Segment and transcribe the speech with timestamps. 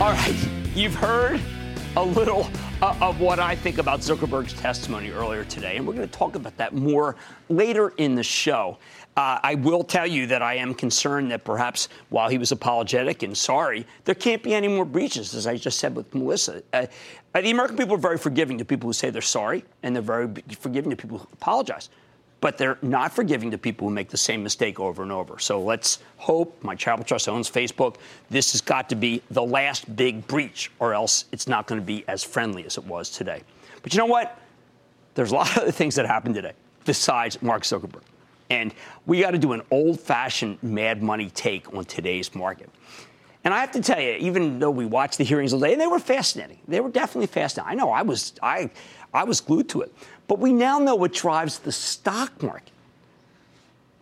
[0.00, 1.38] All right, you've heard
[1.94, 2.48] a little
[2.80, 6.36] uh, of what I think about Zuckerberg's testimony earlier today, and we're going to talk
[6.36, 7.16] about that more
[7.50, 8.78] later in the show.
[9.14, 13.22] Uh, I will tell you that I am concerned that perhaps while he was apologetic
[13.22, 16.62] and sorry, there can't be any more breaches, as I just said with Melissa.
[16.72, 16.86] Uh,
[17.34, 20.02] uh the American people are very forgiving to people who say they're sorry, and they're
[20.02, 20.28] very
[20.60, 21.90] forgiving to people who apologize
[22.40, 25.38] but they're not forgiving to people who make the same mistake over and over.
[25.38, 27.96] So let's hope my Charitable Trust owns Facebook.
[28.30, 31.86] This has got to be the last big breach, or else it's not going to
[31.86, 33.42] be as friendly as it was today.
[33.82, 34.38] But you know what?
[35.14, 36.52] There's a lot of other things that happened today
[36.84, 38.02] besides Mark Zuckerberg.
[38.48, 38.74] And
[39.06, 42.68] we got to do an old fashioned mad money take on today's market.
[43.44, 45.80] And I have to tell you, even though we watched the hearings all day, and
[45.80, 47.70] they were fascinating, they were definitely fascinating.
[47.70, 48.70] I know I was, I,
[49.12, 49.92] I was glued to it.
[50.28, 52.70] But we now know what drives the stock market.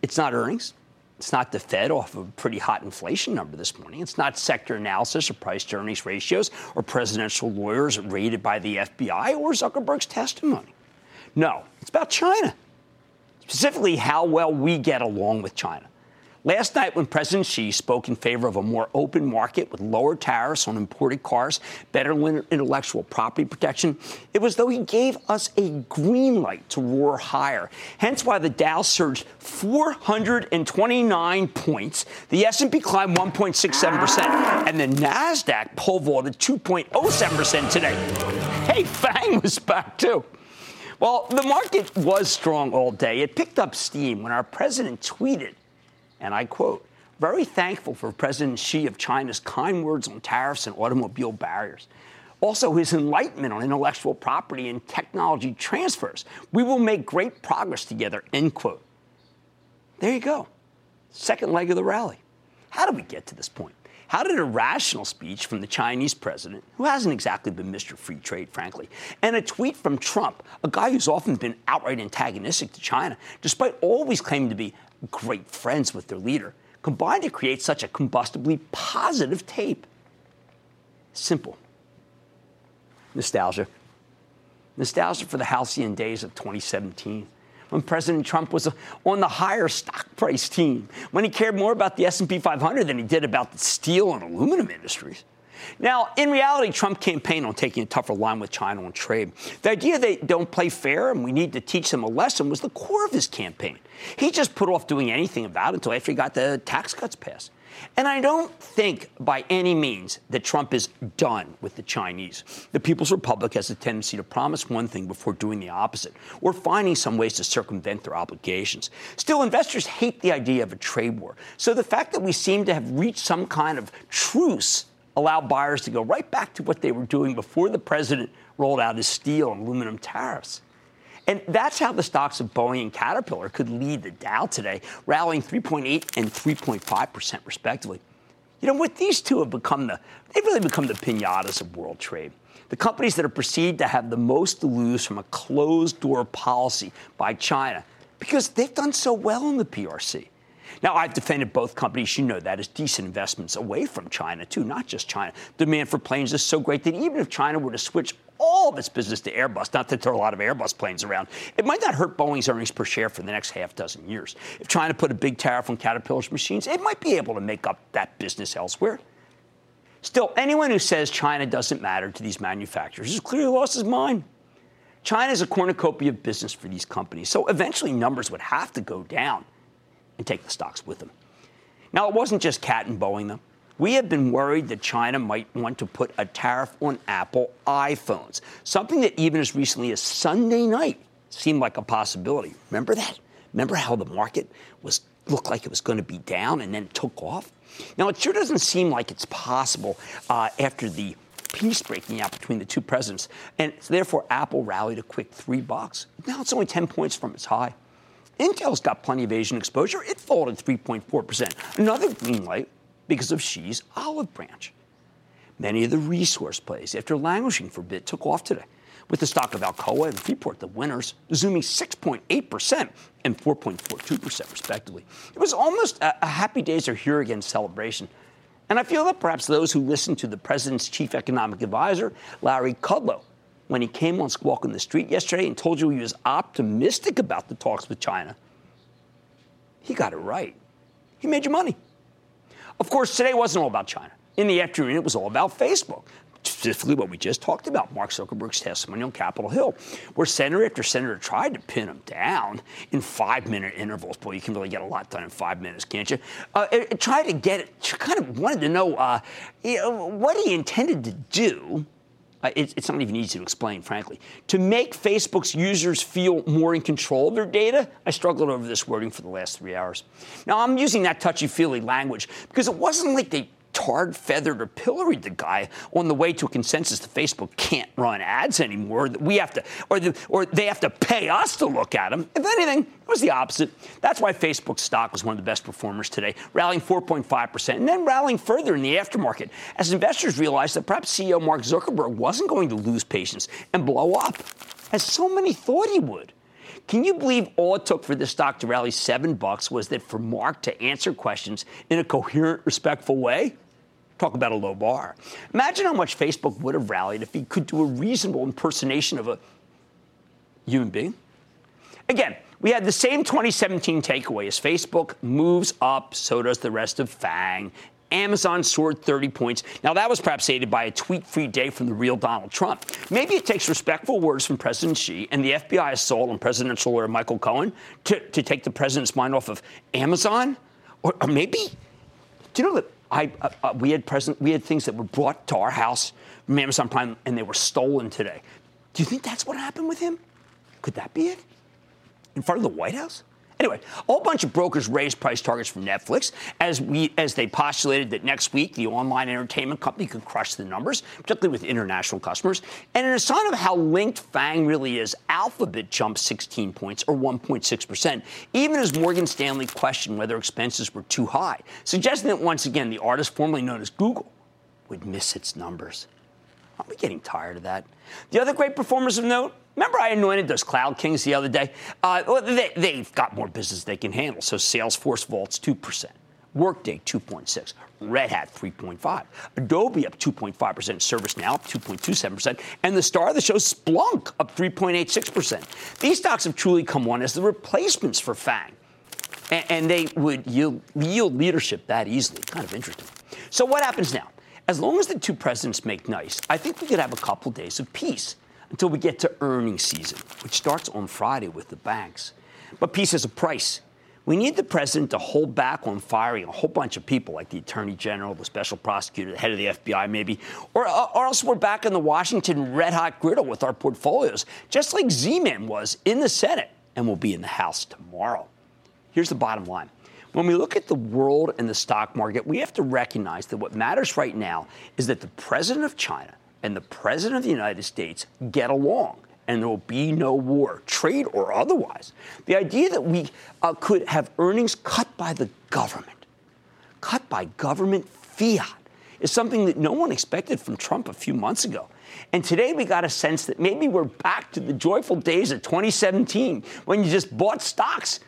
[0.01, 0.73] It's not earnings.
[1.17, 3.99] It's not the Fed off of a pretty hot inflation number this morning.
[3.99, 8.77] It's not sector analysis or price to earnings ratios or presidential lawyers rated by the
[8.77, 10.73] FBI or Zuckerberg's testimony.
[11.35, 12.55] No, it's about China,
[13.41, 15.87] specifically how well we get along with China.
[16.49, 20.15] Last night, when President Xi spoke in favor of a more open market with lower
[20.15, 21.59] tariffs on imported cars,
[21.91, 22.13] better
[22.49, 23.99] intellectual property protection,
[24.33, 27.69] it was though he gave us a green light to roar higher.
[27.99, 35.99] Hence why the Dow surged 429 points, the S&P climbed 1.67%, and the Nasdaq pole
[35.99, 37.93] vaulted 2.07% today.
[38.65, 40.25] Hey, FANG was back too.
[40.99, 43.19] Well, the market was strong all day.
[43.19, 45.53] It picked up steam when our president tweeted
[46.19, 46.85] and I quote,
[47.19, 51.87] very thankful for President Xi of China's kind words on tariffs and automobile barriers.
[52.41, 56.23] Also, his enlightenment on intellectual property and technology transfers.
[56.53, 58.81] We will make great progress together, end quote.
[59.99, 60.47] There you go.
[61.11, 62.19] Second leg of the rally.
[62.69, 63.75] How did we get to this point?
[64.07, 67.95] How did a rational speech from the Chinese president, who hasn't exactly been Mr.
[67.95, 68.89] Free Trade, frankly,
[69.21, 73.75] and a tweet from Trump, a guy who's often been outright antagonistic to China, despite
[73.81, 74.73] always claiming to be
[75.07, 79.85] great friends with their leader, combined to create such a combustibly positive tape.
[81.13, 81.57] Simple.
[83.15, 83.67] Nostalgia.
[84.77, 87.27] Nostalgia for the halcyon days of 2017
[87.69, 88.67] when President Trump was
[89.05, 92.97] on the higher stock price team, when he cared more about the S&P 500 than
[92.97, 95.23] he did about the steel and aluminum industries.
[95.79, 99.31] Now, in reality, Trump campaigned on taking a tougher line with China on trade.
[99.61, 102.61] The idea they don't play fair and we need to teach them a lesson was
[102.61, 103.79] the core of his campaign.
[104.17, 107.15] He just put off doing anything about it until after he got the tax cuts
[107.15, 107.51] passed.
[107.97, 112.43] And I don't think by any means that Trump is done with the Chinese.
[112.71, 116.53] The People's Republic has a tendency to promise one thing before doing the opposite, or
[116.53, 118.89] finding some ways to circumvent their obligations.
[119.15, 121.35] Still, investors hate the idea of a trade war.
[121.57, 124.85] So the fact that we seem to have reached some kind of truce
[125.19, 128.79] allow buyers to go right back to what they were doing before the president rolled
[128.79, 130.61] out his steel and aluminum tariffs.
[131.27, 135.43] And that's how the stocks of Boeing and Caterpillar could lead the Dow today, rallying
[135.43, 137.99] 3.8 and 3.5% respectively.
[138.61, 138.95] You know what?
[138.95, 139.99] These two have become the,
[140.33, 142.31] they've really become the pinatas of world trade.
[142.69, 146.25] The companies that are perceived to have the most to lose from a closed door
[146.25, 147.83] policy by China
[148.19, 150.27] because they've done so well in the PRC.
[150.81, 154.63] Now, I've defended both companies, you know that, as decent investments away from China, too,
[154.63, 155.33] not just China.
[155.57, 158.79] Demand for planes is so great that even if China were to switch all of
[158.79, 159.73] its business to Airbus.
[159.73, 161.27] Not that there are a lot of Airbus planes around.
[161.57, 164.35] It might not hurt Boeing's earnings per share for the next half dozen years.
[164.59, 167.67] If China put a big tariff on Caterpillar's machines, it might be able to make
[167.67, 168.99] up that business elsewhere.
[170.01, 174.23] Still, anyone who says China doesn't matter to these manufacturers has clearly lost his mind.
[175.03, 178.81] China is a cornucopia of business for these companies, so eventually numbers would have to
[178.81, 179.43] go down
[180.19, 181.09] and take the stocks with them.
[181.91, 183.39] Now, it wasn't just Cat and Boeing, though.
[183.79, 188.41] We have been worried that China might want to put a tariff on Apple iPhones,
[188.63, 190.99] something that even as recently as Sunday night
[191.29, 192.53] seemed like a possibility.
[192.69, 193.19] Remember that?
[193.53, 194.51] Remember how the market
[194.83, 197.51] was looked like it was going to be down and then took off?
[197.97, 199.97] Now, it sure doesn't seem like it's possible
[200.29, 201.15] uh, after the
[201.53, 203.29] peace breaking out between the two presidents.
[203.57, 206.05] And therefore, Apple rallied a quick three bucks.
[206.27, 207.73] Now it's only 10 points from its high.
[208.39, 210.01] Intel's got plenty of Asian exposure.
[210.03, 211.77] It folded 3.4%.
[211.77, 212.69] Another green light
[213.07, 214.73] because of Xi's olive branch.
[215.59, 218.63] Many of the resource plays, after languishing for a bit, took off today,
[219.09, 222.89] with the stock of Alcoa and Freeport the winners, zooming 6.8%
[223.25, 225.03] and 4.42% respectively.
[225.33, 228.07] It was almost a, a happy days are here again celebration.
[228.69, 232.75] And I feel that perhaps those who listened to the president's chief economic advisor, Larry
[232.75, 233.23] Kudlow,
[233.69, 237.19] when he came on Squawk on the Street yesterday and told you he was optimistic
[237.19, 238.35] about the talks with China,
[239.81, 240.55] he got it right.
[241.19, 241.77] He made you money.
[242.79, 244.11] Of course, today wasn't all about China.
[244.37, 246.03] In the afternoon, it was all about Facebook.
[246.43, 249.75] Specifically, what we just talked about, Mark Zuckerberg's testimony on Capitol Hill,
[250.15, 252.61] where senator after senator tried to pin him down
[252.91, 254.17] in five minute intervals.
[254.17, 256.17] Boy, you can really get a lot done in five minutes, can't you?
[256.55, 259.19] Uh, it, it tried to get it, kind of wanted to know, uh,
[259.63, 261.85] you know what he intended to do
[262.41, 264.19] uh, it, it's not even easy to explain, frankly.
[264.47, 268.87] To make Facebook's users feel more in control of their data, I struggled over this
[268.87, 270.03] wording for the last three hours.
[270.45, 274.67] Now, I'm using that touchy feely language because it wasn't like they tarred, feathered, or
[274.67, 279.07] pilloried the guy on the way to a consensus that Facebook can't run ads anymore.
[279.09, 282.09] That we have to, or, the, or they have to pay us to look at
[282.09, 282.29] them.
[282.35, 283.71] If anything, it was the opposite.
[284.01, 288.05] That's why Facebook stock was one of the best performers today, rallying 4.5%, and then
[288.05, 292.69] rallying further in the aftermarket as investors realized that perhaps CEO Mark Zuckerberg wasn't going
[292.69, 294.37] to lose patience and blow up,
[294.91, 296.33] as so many thought he would.
[296.87, 300.01] Can you believe all it took for this stock to rally seven bucks was that
[300.01, 303.55] for Mark to answer questions in a coherent, respectful way?
[304.19, 305.15] Talk about a low bar.
[305.53, 309.29] Imagine how much Facebook would have rallied if he could do a reasonable impersonation of
[309.29, 309.39] a
[310.67, 311.13] human being.
[312.09, 316.99] Again, we had the same 2017 takeaway as Facebook moves up, so does the rest
[316.99, 317.71] of FANG.
[318.11, 319.63] Amazon soared 30 points.
[319.83, 322.85] Now, that was perhaps aided by a tweet free day from the real Donald Trump.
[323.09, 327.07] Maybe it takes respectful words from President Xi and the FBI assault on presidential lawyer
[327.07, 327.71] Michael Cohen
[328.05, 329.61] to, to take the president's mind off of
[329.93, 330.57] Amazon?
[331.03, 331.69] Or, or maybe,
[332.53, 335.03] do you know that I, uh, uh, we, had present, we had things that were
[335.03, 336.13] brought to our house
[336.45, 338.41] from Amazon Prime and they were stolen today?
[338.93, 340.19] Do you think that's what happened with him?
[340.81, 341.39] Could that be it?
[342.35, 343.23] In front of the White House?
[343.61, 347.45] Anyway, a whole bunch of brokers raised price targets for Netflix as we as they
[347.45, 352.21] postulated that next week the online entertainment company could crush the numbers, particularly with international
[352.21, 352.61] customers.
[352.95, 357.17] And in a sign of how linked FANG really is, Alphabet jumped 16 points or
[357.17, 358.23] 1.6 percent,
[358.53, 362.99] even as Morgan Stanley questioned whether expenses were too high, suggesting that once again the
[362.99, 364.31] artist formerly known as Google
[364.87, 366.07] would miss its numbers.
[366.79, 367.83] Aren't we getting tired of that?
[368.31, 371.71] The other great performers of note Remember, I anointed those cloud kings the other day?
[372.03, 372.41] Uh,
[372.75, 374.41] they, have got more business they can handle.
[374.41, 376.05] So Salesforce vaults 2%.
[376.53, 379.23] Workday 2.6, Red Hat 3.5,
[379.55, 385.99] Adobe up 2.5%, ServiceNow up 2.27%, and the star of the show Splunk up 3.86%.
[385.99, 388.73] These stocks have truly come on as the replacements for FANG,
[389.49, 392.41] and, and they would yield, yield leadership that easily.
[392.41, 393.07] Kind of interesting.
[393.49, 394.27] So what happens now?
[394.67, 397.51] As long as the two presidents make nice, I think we could have a couple
[397.51, 398.35] days of peace
[398.69, 402.33] until we get to earnings season, which starts on Friday with the banks.
[402.79, 403.81] But peace has a price.
[404.25, 407.49] We need the president to hold back on firing a whole bunch of people, like
[407.49, 410.39] the attorney general, the special prosecutor, the head of the FBI, maybe,
[410.75, 414.93] or, or else we're back in the Washington red hot griddle with our portfolios, just
[414.93, 418.45] like Z Man was in the Senate and will be in the House tomorrow.
[419.11, 419.89] Here's the bottom line.
[420.33, 423.57] When we look at the world and the stock market, we have to recognize that
[423.57, 427.49] what matters right now is that the president of China and the President of the
[427.49, 432.13] United States get along and there will be no war, trade or otherwise.
[432.45, 433.29] The idea that we
[433.63, 436.27] uh, could have earnings cut by the government,
[437.01, 438.75] cut by government fiat,
[439.19, 441.87] is something that no one expected from Trump a few months ago.
[442.31, 445.63] And today we got a sense that maybe we're back to the joyful days of
[445.63, 448.19] 2017 when you just bought stocks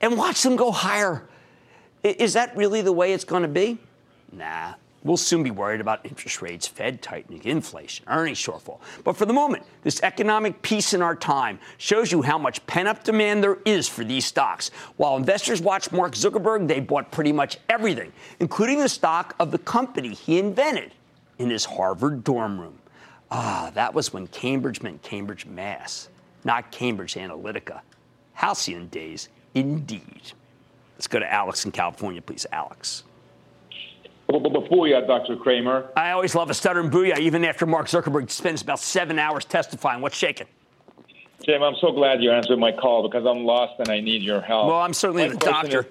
[0.00, 1.22] and watched them go higher.
[2.02, 3.78] Is that really the way it's going to be?
[4.32, 8.80] Nah, We'll soon be worried about interest rates, Fed tightening, inflation, earnings shortfall.
[9.04, 12.88] But for the moment, this economic peace in our time shows you how much pent
[12.88, 14.70] up demand there is for these stocks.
[14.96, 19.58] While investors watch Mark Zuckerberg, they bought pretty much everything, including the stock of the
[19.58, 20.92] company he invented
[21.38, 22.78] in his Harvard dorm room.
[23.30, 26.08] Ah, that was when Cambridge meant Cambridge, Mass,
[26.44, 27.80] not Cambridge Analytica.
[28.32, 30.32] Halcyon days, indeed.
[30.96, 32.46] Let's go to Alex in California, please.
[32.52, 33.04] Alex.
[34.28, 35.36] Booyah, Dr.
[35.36, 35.90] Cramer.
[35.96, 40.02] I always love a stuttering booyah, even after Mark Zuckerberg spends about seven hours testifying.
[40.02, 40.46] What's shaking?
[41.44, 44.40] Jim, I'm so glad you answered my call because I'm lost and I need your
[44.40, 44.68] help.
[44.68, 45.80] Well, I'm certainly my the doctor.
[45.80, 45.86] Is,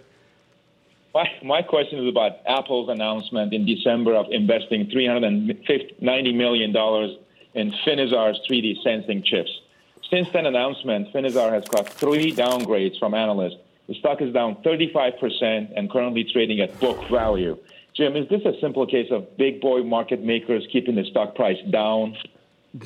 [1.14, 6.76] my, my question is about Apple's announcement in December of investing $390 million
[7.54, 9.52] in Finisar's 3D sensing chips.
[10.10, 13.58] Since that announcement, Finisar has got three downgrades from analysts.
[13.88, 17.58] The stock is down 35% and currently trading at book value.
[17.96, 21.58] Jim, is this a simple case of big boy market makers keeping the stock price
[21.70, 22.18] down?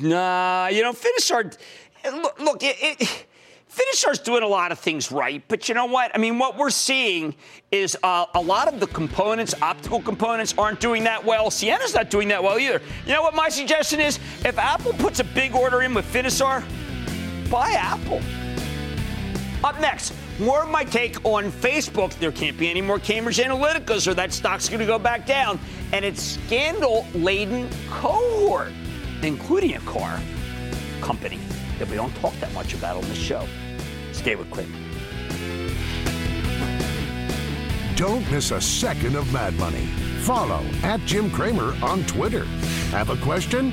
[0.00, 1.56] Nah, you know, Finisar,
[2.04, 3.26] look, look it, it,
[3.72, 6.10] Finisar's doing a lot of things right, but you know what?
[6.14, 7.34] I mean, what we're seeing
[7.70, 11.50] is uh, a lot of the components, optical components, aren't doing that well.
[11.50, 12.82] Ciena's not doing that well either.
[13.06, 14.18] You know what my suggestion is?
[14.44, 16.62] If Apple puts a big order in with Finisar,
[17.50, 18.20] buy Apple.
[19.64, 22.12] Up next, more of my take on Facebook.
[22.18, 25.58] There can't be any more Cambridge Analyticas, or that stock's going to go back down.
[25.92, 28.72] And its scandal laden cohort,
[29.22, 30.20] including a car
[31.00, 31.38] company
[31.78, 33.46] that we don't talk that much about on the show.
[34.12, 34.76] Stay with Cramer.
[37.96, 39.86] Don't miss a second of Mad Money.
[40.20, 42.44] Follow at Jim Cramer on Twitter.
[42.90, 43.72] Have a question?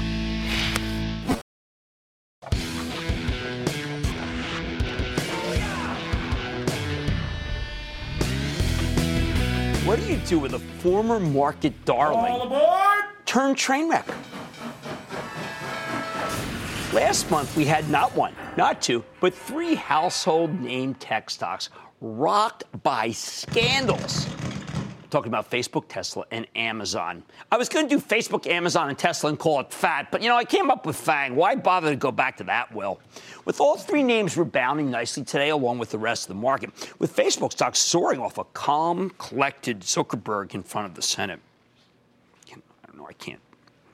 [10.31, 12.57] What do you do with a former market darling
[13.25, 14.07] turn train wreck?
[16.93, 21.69] Last month, we had not one, not two, but three household name tech stocks
[21.99, 24.25] rocked by scandals.
[25.11, 27.21] Talking about Facebook, Tesla, and Amazon.
[27.51, 30.29] I was going to do Facebook, Amazon, and Tesla and call it fat, but you
[30.29, 31.35] know, I came up with FANG.
[31.35, 33.01] Why bother to go back to that well?
[33.43, 37.13] With all three names rebounding nicely today, along with the rest of the market, with
[37.13, 41.41] Facebook stock soaring off a calm, collected Zuckerberg in front of the Senate.
[42.49, 42.55] I
[42.87, 43.41] don't know, I can't.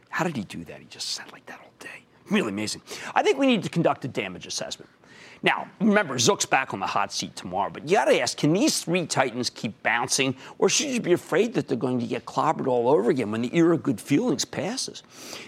[0.10, 0.80] How did he do that?
[0.80, 2.04] He just sat like that all day.
[2.30, 2.84] Really amazing.
[3.16, 4.92] I think we need to conduct a damage assessment.
[5.44, 8.54] Now, remember, Zuck's back on the hot seat tomorrow, but you got to ask can
[8.54, 12.26] these three Titans keep bouncing, or should you be afraid that they're going to get
[12.26, 15.04] clobbered all over again when the era of good feelings passes?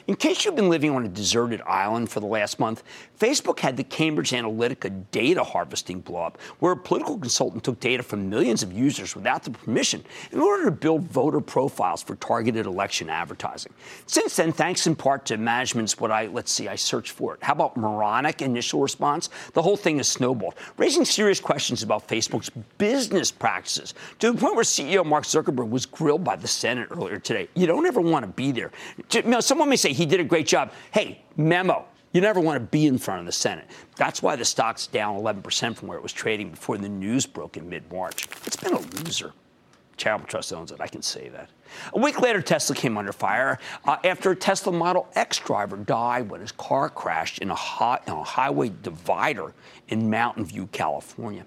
[0.08, 2.84] In case you've been living on a deserted island for the last month,
[3.20, 8.30] Facebook had the Cambridge Analytica data harvesting blowup, where a political consultant took data from
[8.30, 13.10] millions of users without the permission in order to build voter profiles for targeted election
[13.10, 13.74] advertising.
[14.06, 17.44] Since then, thanks in part to management's what I, let's see, I searched for it.
[17.44, 19.30] How about moronic initial response?
[19.54, 24.56] The whole thing has snowballed, raising serious questions about Facebook's business practices to the point
[24.56, 27.48] where CEO Mark Zuckerberg was grilled by the Senate earlier today.
[27.56, 28.72] You don't ever want to be there.
[29.12, 30.72] You know, someone may say he did a great job.
[30.92, 31.86] Hey, memo.
[32.12, 33.66] You never want to be in front of the Senate.
[33.96, 37.56] That's why the stock's down 11% from where it was trading before the news broke
[37.56, 38.28] in mid March.
[38.46, 39.34] It's been a loser.
[40.00, 40.82] Charitable Trust owns it.
[40.82, 41.50] I can say that.
[41.94, 46.30] A week later, Tesla came under fire uh, after a Tesla Model X driver died
[46.30, 49.54] when his car crashed in a, hot, in a highway divider
[49.90, 51.46] in Mountain View, California.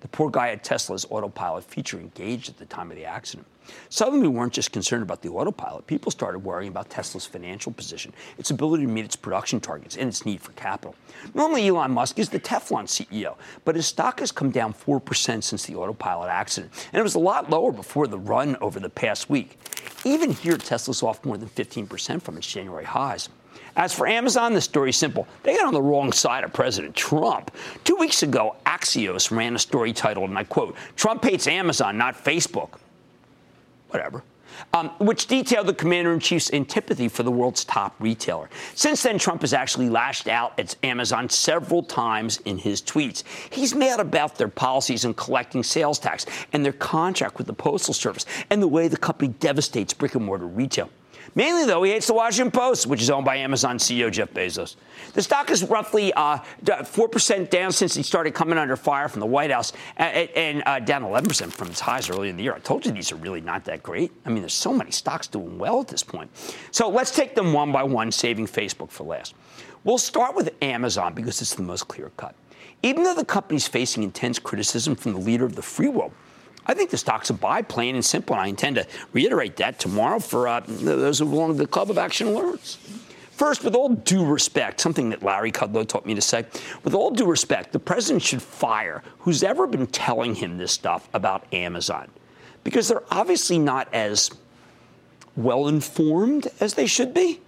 [0.00, 3.46] The poor guy at Tesla's autopilot feature engaged at the time of the accident.
[3.88, 5.86] Suddenly, we weren't just concerned about the autopilot.
[5.86, 10.08] People started worrying about Tesla's financial position, its ability to meet its production targets, and
[10.08, 10.94] its need for capital.
[11.34, 15.64] Normally, Elon Musk is the Teflon CEO, but his stock has come down 4% since
[15.66, 19.28] the autopilot accident, and it was a lot lower before the run over the past
[19.28, 19.58] week.
[20.04, 23.28] Even here, Tesla's off more than 15% from its January highs.
[23.76, 25.28] As for Amazon, the story's simple.
[25.42, 27.50] They got on the wrong side of President Trump.
[27.84, 32.16] Two weeks ago, Axios ran a story titled, and I quote, Trump hates Amazon, not
[32.16, 32.78] Facebook
[33.90, 34.22] whatever.
[34.74, 38.50] Um, which detailed the commander in chief's antipathy for the world's top retailer.
[38.74, 43.22] Since then, Trump has actually lashed out at Amazon several times in his tweets.
[43.50, 47.94] He's mad about their policies in collecting sales tax and their contract with the Postal
[47.94, 50.90] Service and the way the company devastates brick and mortar retail.
[51.34, 54.76] Mainly, though, he hates the Washington Post, which is owned by Amazon CEO Jeff Bezos.
[55.12, 59.26] The stock is roughly uh, 4% down since he started coming under fire from the
[59.26, 62.54] White House and, and uh, down 11% from its highs early in the year.
[62.54, 64.12] I told you these are really not that great.
[64.24, 66.30] I mean, there's so many stocks doing well at this point.
[66.70, 69.34] So let's take them one by one, saving Facebook for last.
[69.84, 72.34] We'll start with Amazon because it's the most clear cut.
[72.82, 76.12] Even though the company's facing intense criticism from the leader of the free world,
[76.70, 79.80] I think the stock's a buy, plain and simple, and I intend to reiterate that
[79.80, 82.76] tomorrow for uh, those who belong to the Club of Action Alerts.
[83.32, 86.46] First, with all due respect, something that Larry Kudlow taught me to say,
[86.84, 91.08] with all due respect, the president should fire who's ever been telling him this stuff
[91.12, 92.08] about Amazon
[92.62, 94.30] because they're obviously not as
[95.34, 97.40] well informed as they should be.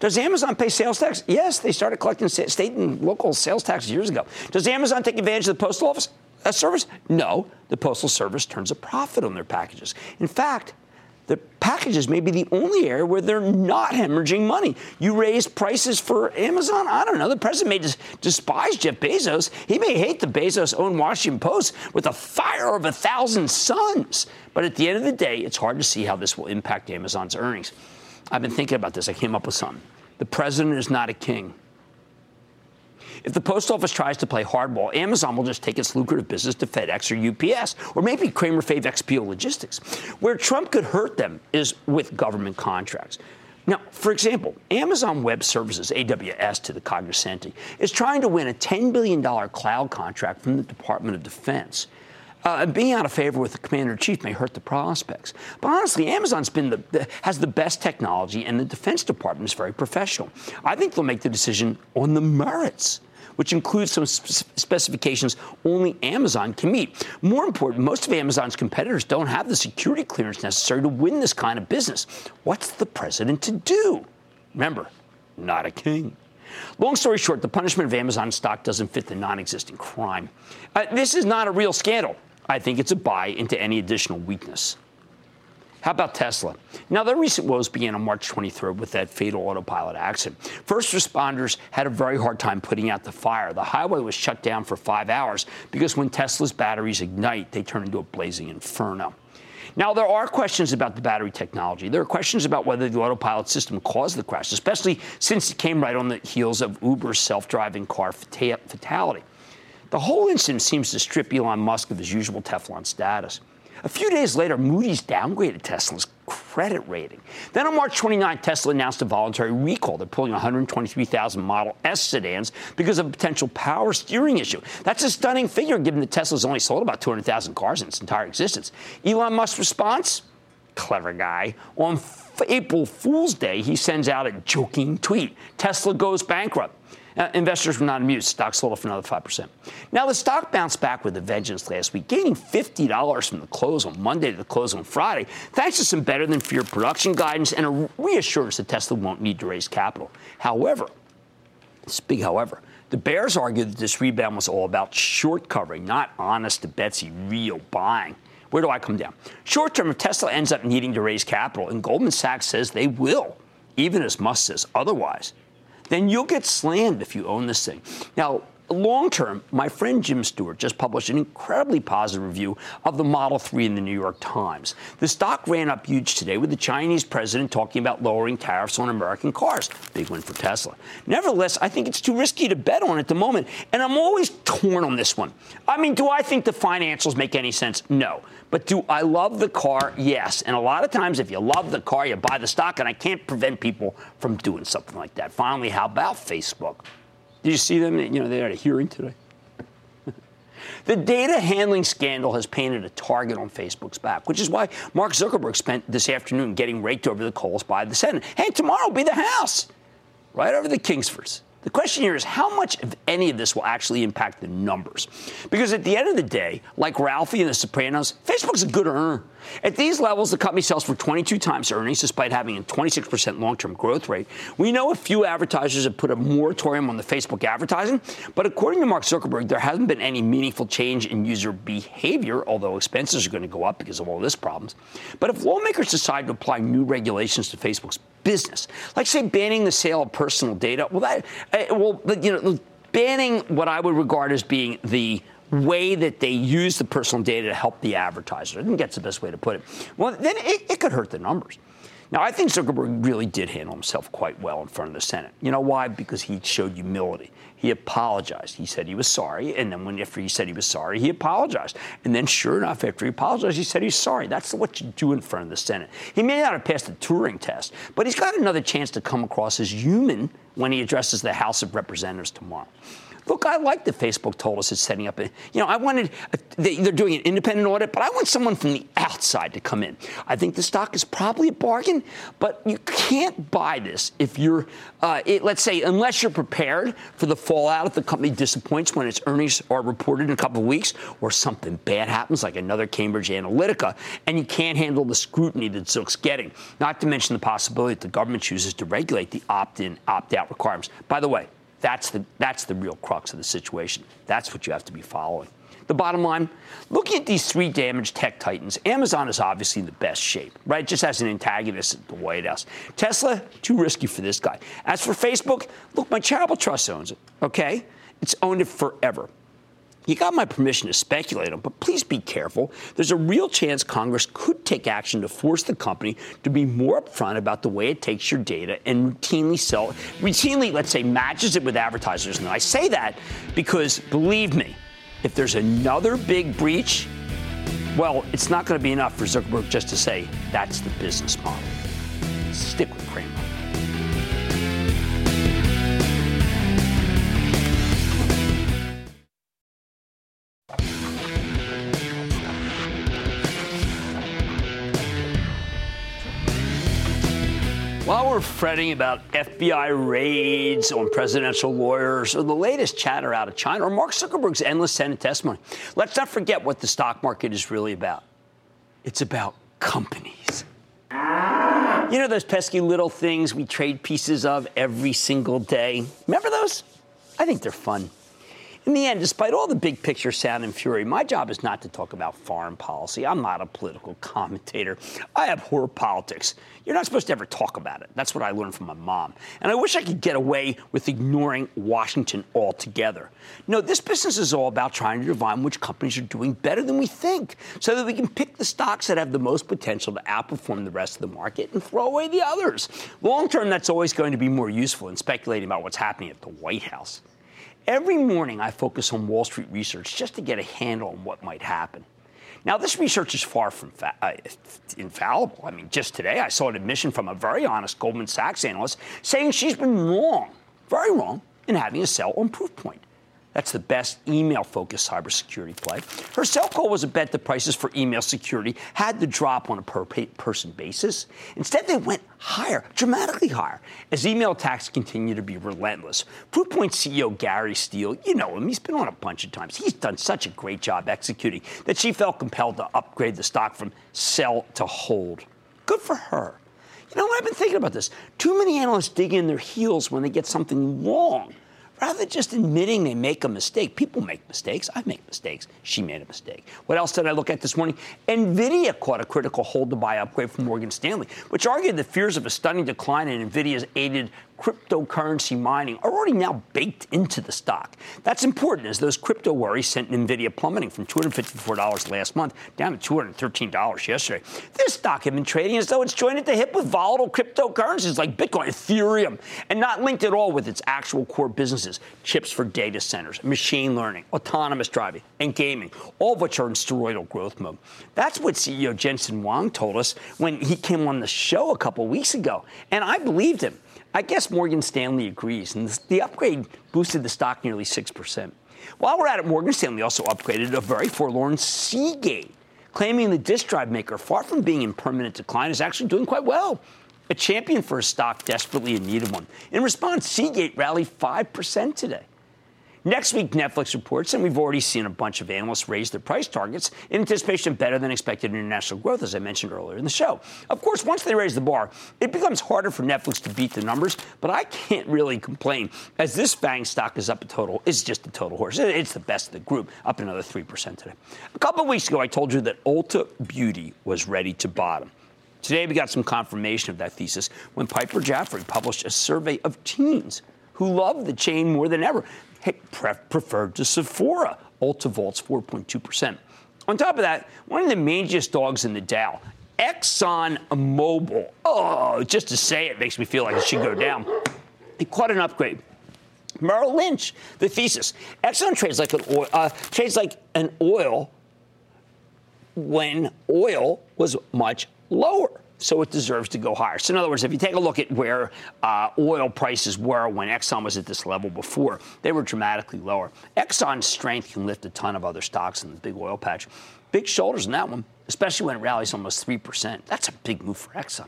[0.00, 1.22] Does Amazon pay sales tax?
[1.28, 4.26] Yes, they started collecting state and local sales tax years ago.
[4.50, 6.08] Does Amazon take advantage of the postal office
[6.44, 6.86] a service?
[7.08, 9.94] No, the postal service turns a profit on their packages.
[10.20, 10.74] In fact,
[11.28, 14.76] the packages may be the only area where they're not hemorrhaging money.
[14.98, 16.88] You raise prices for Amazon?
[16.88, 17.28] I don't know.
[17.28, 19.50] The president may des- despise Jeff Bezos.
[19.68, 24.26] He may hate the Bezos owned Washington Post with a fire of a thousand suns.
[24.52, 26.90] But at the end of the day, it's hard to see how this will impact
[26.90, 27.72] Amazon's earnings.
[28.30, 29.08] I've been thinking about this.
[29.08, 29.80] I came up with something.
[30.18, 31.54] The president is not a king.
[33.24, 36.54] If the post office tries to play hardball, Amazon will just take its lucrative business
[36.56, 39.78] to FedEx or UPS, or maybe Cramer Fave XPO Logistics.
[40.20, 43.18] Where Trump could hurt them is with government contracts.
[43.66, 48.54] Now, for example, Amazon Web Services, AWS to the cognoscenti, is trying to win a
[48.54, 51.86] $10 billion cloud contract from the Department of Defense.
[52.44, 55.32] Uh, being out of favor with the commander in chief may hurt the prospects.
[55.60, 59.54] But honestly, Amazon's been the, the, has the best technology, and the Defense Department is
[59.54, 60.28] very professional.
[60.64, 63.00] I think they'll make the decision on the merits
[63.36, 67.06] which includes some specifications only Amazon can meet.
[67.22, 71.32] More important, most of Amazon's competitors don't have the security clearance necessary to win this
[71.32, 72.06] kind of business.
[72.44, 74.04] What's the president to do?
[74.54, 74.86] Remember,
[75.36, 76.16] not a king.
[76.78, 80.28] Long story short, the punishment of Amazon stock doesn't fit the non existent crime.
[80.74, 82.16] Uh, this is not a real scandal.
[82.48, 84.76] I think it's a buy into any additional weakness.
[85.82, 86.54] How about Tesla?
[86.90, 90.40] Now, their recent woes began on March 23rd with that fatal autopilot accident.
[90.64, 93.52] First responders had a very hard time putting out the fire.
[93.52, 97.82] The highway was shut down for five hours because when Tesla's batteries ignite, they turn
[97.82, 99.12] into a blazing inferno.
[99.74, 101.88] Now, there are questions about the battery technology.
[101.88, 105.82] There are questions about whether the autopilot system caused the crash, especially since it came
[105.82, 109.24] right on the heels of Uber's self driving car fatality.
[109.90, 113.40] The whole incident seems to strip Elon Musk of his usual Teflon status.
[113.84, 117.20] A few days later, Moody's downgraded Tesla's credit rating.
[117.52, 119.98] Then on March 29, Tesla announced a voluntary recall.
[119.98, 124.60] They're pulling 123,000 Model S sedans because of a potential power steering issue.
[124.84, 128.26] That's a stunning figure given that Tesla's only sold about 200,000 cars in its entire
[128.26, 128.70] existence.
[129.04, 130.22] Elon Musk's response?
[130.74, 131.54] Clever guy.
[131.76, 131.98] On
[132.48, 136.76] April Fool's Day, he sends out a joking tweet Tesla goes bankrupt.
[137.16, 138.28] Uh, investors were not amused.
[138.28, 139.48] Stock sold off another 5%.
[139.90, 143.84] Now, the stock bounced back with a vengeance last week, gaining $50 from the close
[143.84, 147.52] on Monday to the close on Friday, thanks to some better than feared production guidance
[147.52, 150.10] and a reassurance that Tesla won't need to raise capital.
[150.38, 150.86] However,
[151.84, 156.10] this big however, the bears argued that this rebound was all about short covering, not
[156.18, 158.16] honest to Betsy real buying.
[158.50, 159.14] Where do I come down?
[159.44, 162.86] Short term, if Tesla ends up needing to raise capital, and Goldman Sachs says they
[162.86, 163.36] will,
[163.78, 165.32] even as Musk says otherwise,
[165.92, 167.82] then you'll get slammed if you own this thing.
[168.16, 168.40] Now,
[168.72, 173.38] long term, my friend Jim Stewart just published an incredibly positive review of the Model
[173.38, 174.74] 3 in the New York Times.
[174.98, 178.88] The stock ran up huge today with the Chinese president talking about lowering tariffs on
[178.88, 179.70] American cars.
[179.94, 180.74] Big win for Tesla.
[181.06, 184.30] Nevertheless, I think it's too risky to bet on at the moment, and I'm always
[184.44, 185.32] torn on this one.
[185.68, 187.82] I mean, do I think the financials make any sense?
[187.90, 188.22] No.
[188.50, 189.94] But do I love the car?
[189.96, 190.42] Yes.
[190.42, 192.88] And a lot of times, if you love the car, you buy the stock, and
[192.88, 195.32] I can't prevent people from doing something like that.
[195.32, 196.84] Finally, how about Facebook?
[197.42, 197.98] Did you see them?
[197.98, 199.14] You know, they had a hearing today.
[200.84, 205.12] the data handling scandal has painted a target on Facebook's back, which is why Mark
[205.12, 208.24] Zuckerberg spent this afternoon getting raked over the coals by the Senate.
[208.36, 209.68] Hey, tomorrow will be the House,
[210.34, 211.42] right over the Kingsfords.
[211.62, 215.06] The question here is how much of any of this will actually impact the numbers?
[215.50, 218.88] Because at the end of the day, like Ralphie and The Sopranos, Facebook's a good
[218.88, 219.22] earner.
[219.62, 223.56] At these levels, the company sells for 22 times earnings despite having a 26% long
[223.56, 224.26] term growth rate.
[224.58, 228.00] We know a few advertisers have put a moratorium on the Facebook advertising,
[228.34, 232.76] but according to Mark Zuckerberg, there hasn't been any meaningful change in user behavior, although
[232.76, 234.74] expenses are going to go up because of all this problems.
[235.20, 239.72] But if lawmakers decide to apply new regulations to Facebook's business, like say banning the
[239.72, 242.58] sale of personal data, well, that, uh, well, you know,
[242.92, 247.48] banning what I would regard as being the way that they use the personal data
[247.48, 248.58] to help the advertiser.
[248.58, 249.62] I think that's the best way to put it.
[249.96, 251.58] Well, then it, it could hurt the numbers.
[252.10, 255.32] Now, I think Zuckerberg really did handle himself quite well in front of the Senate.
[255.40, 255.88] You know why?
[255.88, 257.30] Because he showed humility.
[257.56, 258.56] He apologized.
[258.56, 261.08] He said he was sorry, and then when after he said he was sorry, he
[261.08, 261.78] apologized.
[262.04, 264.26] And then, sure enough, after he apologized, he said he's sorry.
[264.26, 265.88] That's what you do in front of the Senate.
[266.14, 269.24] He may not have passed the Turing test, but he's got another chance to come
[269.24, 272.68] across as human when he addresses the House of Representatives tomorrow.
[273.26, 276.10] Look, I like that Facebook told us it's setting up a, you know, I wanted,
[276.32, 279.60] a, they, are doing an independent audit, but I want someone from the outside to
[279.60, 279.96] come in.
[280.26, 282.02] I think the stock is probably a bargain,
[282.40, 284.66] but you can't buy this if you're,
[285.02, 289.06] uh, it, let's say, unless you're prepared for the fallout if the company disappoints when
[289.06, 292.86] its earnings are reported in a couple of weeks or something bad happens, like another
[292.86, 296.50] Cambridge Analytica, and you can't handle the scrutiny that Zuck's getting.
[296.80, 300.34] Not to mention the possibility that the government chooses to regulate the opt in, opt
[300.34, 300.90] out requirements.
[301.08, 301.46] By the way,
[301.82, 304.04] that's the, that's the real crux of the situation.
[304.26, 305.48] That's what you have to be following.
[305.88, 306.48] The bottom line
[306.88, 310.86] looking at these three damaged tech titans, Amazon is obviously in the best shape, right?
[310.86, 312.64] Just as an antagonist at the White House.
[312.96, 314.58] Tesla, too risky for this guy.
[314.86, 317.84] As for Facebook, look, my charitable trust owns it, okay?
[318.22, 319.28] It's owned it forever.
[320.06, 322.72] You got my permission to speculate on, but please be careful.
[322.96, 327.00] There's a real chance Congress could take action to force the company to be more
[327.00, 329.88] upfront about the way it takes your data and routinely sell,
[330.18, 332.38] routinely, let's say, matches it with advertisers.
[332.38, 333.16] And I say that
[333.54, 334.74] because, believe me,
[335.22, 337.06] if there's another big breach,
[337.96, 341.38] well, it's not going to be enough for Zuckerberg just to say that's the business
[341.44, 341.62] model.
[342.52, 343.28] Stick with Cramer.
[358.32, 363.84] We're fretting about FBI raids on presidential lawyers or the latest chatter out of China
[363.84, 365.58] or Mark Zuckerberg's endless Senate testimony,
[365.96, 368.24] let's not forget what the stock market is really about.
[369.04, 370.64] It's about companies.
[371.10, 371.18] You
[372.18, 376.06] know those pesky little things we trade pieces of every single day?
[376.26, 376.84] Remember those?
[377.38, 378.08] I think they're fun.
[378.84, 381.80] In the end, despite all the big picture sound and fury, my job is not
[381.82, 383.24] to talk about foreign policy.
[383.24, 384.98] I'm not a political commentator.
[385.36, 386.56] I abhor politics.
[386.84, 388.10] You're not supposed to ever talk about it.
[388.16, 389.34] That's what I learned from my mom.
[389.60, 393.30] And I wish I could get away with ignoring Washington altogether.
[393.68, 396.98] No, this business is all about trying to divine which companies are doing better than
[396.98, 400.20] we think so that we can pick the stocks that have the most potential to
[400.22, 402.88] outperform the rest of the market and throw away the others.
[403.20, 406.40] Long term, that's always going to be more useful than speculating about what's happening at
[406.40, 407.20] the White House.
[407.86, 411.42] Every morning, I focus on Wall Street research just to get a handle on what
[411.42, 412.04] might happen.
[412.64, 414.34] Now, this research is far from fa- uh,
[414.96, 415.64] infallible.
[415.64, 418.98] I mean, just today, I saw an admission from a very honest Goldman Sachs analyst
[419.22, 420.50] saying she's been wrong,
[420.88, 422.98] very wrong, in having a sell on Proofpoint.
[423.52, 426.00] That's the best email focused cybersecurity play.
[426.34, 429.78] Her sell call was a bet that prices for email security had to drop on
[429.78, 431.26] a per person basis.
[431.56, 436.24] Instead, they went higher, dramatically higher, as email attacks continue to be relentless.
[436.50, 439.76] Proofpoint CEO Gary Steele, you know him, he's been on a bunch of times.
[439.76, 443.74] He's done such a great job executing that she felt compelled to upgrade the stock
[443.74, 445.44] from sell to hold.
[445.84, 446.54] Good for her.
[447.10, 447.38] You know what?
[447.38, 448.10] I've been thinking about this.
[448.38, 451.52] Too many analysts dig in their heels when they get something wrong
[452.02, 453.94] rather than just admitting they make a mistake.
[453.94, 454.90] People make mistakes.
[454.92, 455.68] I make mistakes.
[455.84, 456.66] She made a mistake.
[456.86, 457.96] What else did I look at this morning?
[458.26, 462.36] NVIDIA caught a critical hold to buy upgrade from Morgan Stanley, which argued the fears
[462.36, 464.30] of a stunning decline in NVIDIA's aided
[464.62, 467.96] cryptocurrency mining are already now baked into the stock.
[468.22, 473.14] That's important as those crypto worries sent Nvidia plummeting from $254 last month down to
[473.14, 474.44] $213 yesterday.
[474.74, 478.18] This stock had been trading as though it's joined at the hip with volatile cryptocurrencies
[478.18, 482.64] like Bitcoin, Ethereum, and not linked at all with its actual core businesses, chips for
[482.64, 487.58] data centers, machine learning, autonomous driving, and gaming, all of which are in steroidal growth
[487.58, 487.78] mode.
[488.14, 492.06] That's what CEO Jensen Huang told us when he came on the show a couple
[492.06, 493.80] weeks ago, and I believed him.
[494.14, 498.52] I guess Morgan Stanley agrees, and the upgrade boosted the stock nearly 6%.
[498.98, 502.52] While we're at it, Morgan Stanley also upgraded a very forlorn Seagate,
[502.92, 506.44] claiming the disk drive maker, far from being in permanent decline, is actually doing quite
[506.44, 506.80] well.
[507.30, 509.46] A champion for a stock desperately in need of one.
[509.70, 512.24] In response, Seagate rallied 5% today.
[513.04, 516.46] Next week, Netflix reports, and we've already seen a bunch of analysts raise their price
[516.46, 520.10] targets in anticipation of better than expected international growth, as I mentioned earlier in the
[520.10, 520.40] show.
[520.70, 523.82] Of course, once they raise the bar, it becomes harder for Netflix to beat the
[523.82, 528.04] numbers, but I can't really complain, as this FANG stock is up a total, it's
[528.04, 528.78] just a total horse.
[528.78, 531.14] It's the best of the group, up another 3% today.
[531.56, 535.10] A couple of weeks ago, I told you that Ulta Beauty was ready to bottom.
[535.60, 539.82] Today, we got some confirmation of that thesis when Piper Jaffray published a survey of
[539.82, 540.42] teens
[540.74, 542.24] who love the chain more than ever
[543.28, 544.58] preferred to Sephora.
[544.80, 546.36] Ulta vaults 4.2%.
[546.88, 549.40] On top of that, one of the mangiest dogs in the Dow,
[549.78, 551.50] Exxon Mobil.
[551.64, 554.26] Oh, just to say it makes me feel like it should go down.
[555.10, 555.78] Quite an upgrade.
[556.60, 558.14] Merrill Lynch, the thesis.
[558.44, 561.30] Exxon trades like an oil, uh, trades like an oil
[562.74, 565.50] when oil was much lower.
[565.82, 566.98] So it deserves to go higher.
[567.00, 568.52] So, in other words, if you take a look at where
[568.84, 573.32] uh, oil prices were when Exxon was at this level before, they were dramatically lower.
[573.56, 576.68] Exxon's strength can lift a ton of other stocks in the big oil patch.
[577.10, 580.00] Big shoulders in that one, especially when it rallies almost 3%.
[580.06, 581.26] That's a big move for Exxon.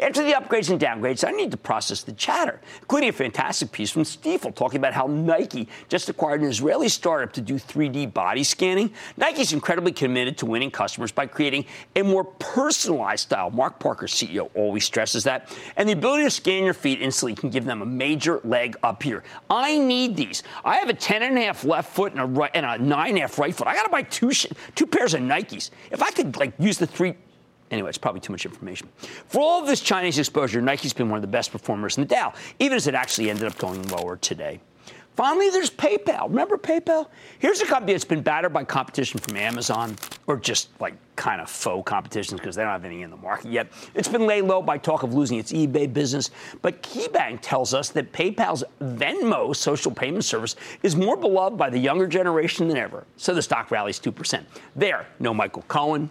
[0.00, 3.90] After the upgrades and downgrades, I need to process the chatter, including a fantastic piece
[3.90, 8.44] from Stifel talking about how Nike just acquired an Israeli startup to do 3D body
[8.44, 8.92] scanning.
[9.16, 13.50] Nike's incredibly committed to winning customers by creating a more personalized style.
[13.50, 15.54] Mark Parker, CEO, always stresses that.
[15.76, 19.02] And the ability to scan your feet instantly can give them a major leg up
[19.02, 19.22] here.
[19.48, 20.42] I need these.
[20.64, 23.18] I have a 10 and a half left foot and a, right, and a 9
[23.18, 23.66] and a right foot.
[23.66, 24.30] I got to buy two,
[24.74, 25.70] two pairs of Nikes.
[25.90, 27.14] If I could like use the three
[27.70, 28.88] Anyway, it's probably too much information.
[29.26, 32.08] For all of this Chinese exposure, Nike's been one of the best performers in the
[32.08, 34.60] Dow, even as it actually ended up going lower today.
[35.16, 36.28] Finally, there's PayPal.
[36.28, 37.08] Remember PayPal?
[37.40, 41.50] Here's a company that's been battered by competition from Amazon, or just like kind of
[41.50, 43.66] faux competitions because they don't have any in the market yet.
[43.94, 46.30] It's been laid low by talk of losing its eBay business.
[46.62, 51.78] But KeyBank tells us that PayPal's Venmo social payment service is more beloved by the
[51.78, 53.04] younger generation than ever.
[53.18, 54.42] So the stock rallies 2%.
[54.74, 56.08] There, no Michael Cohen,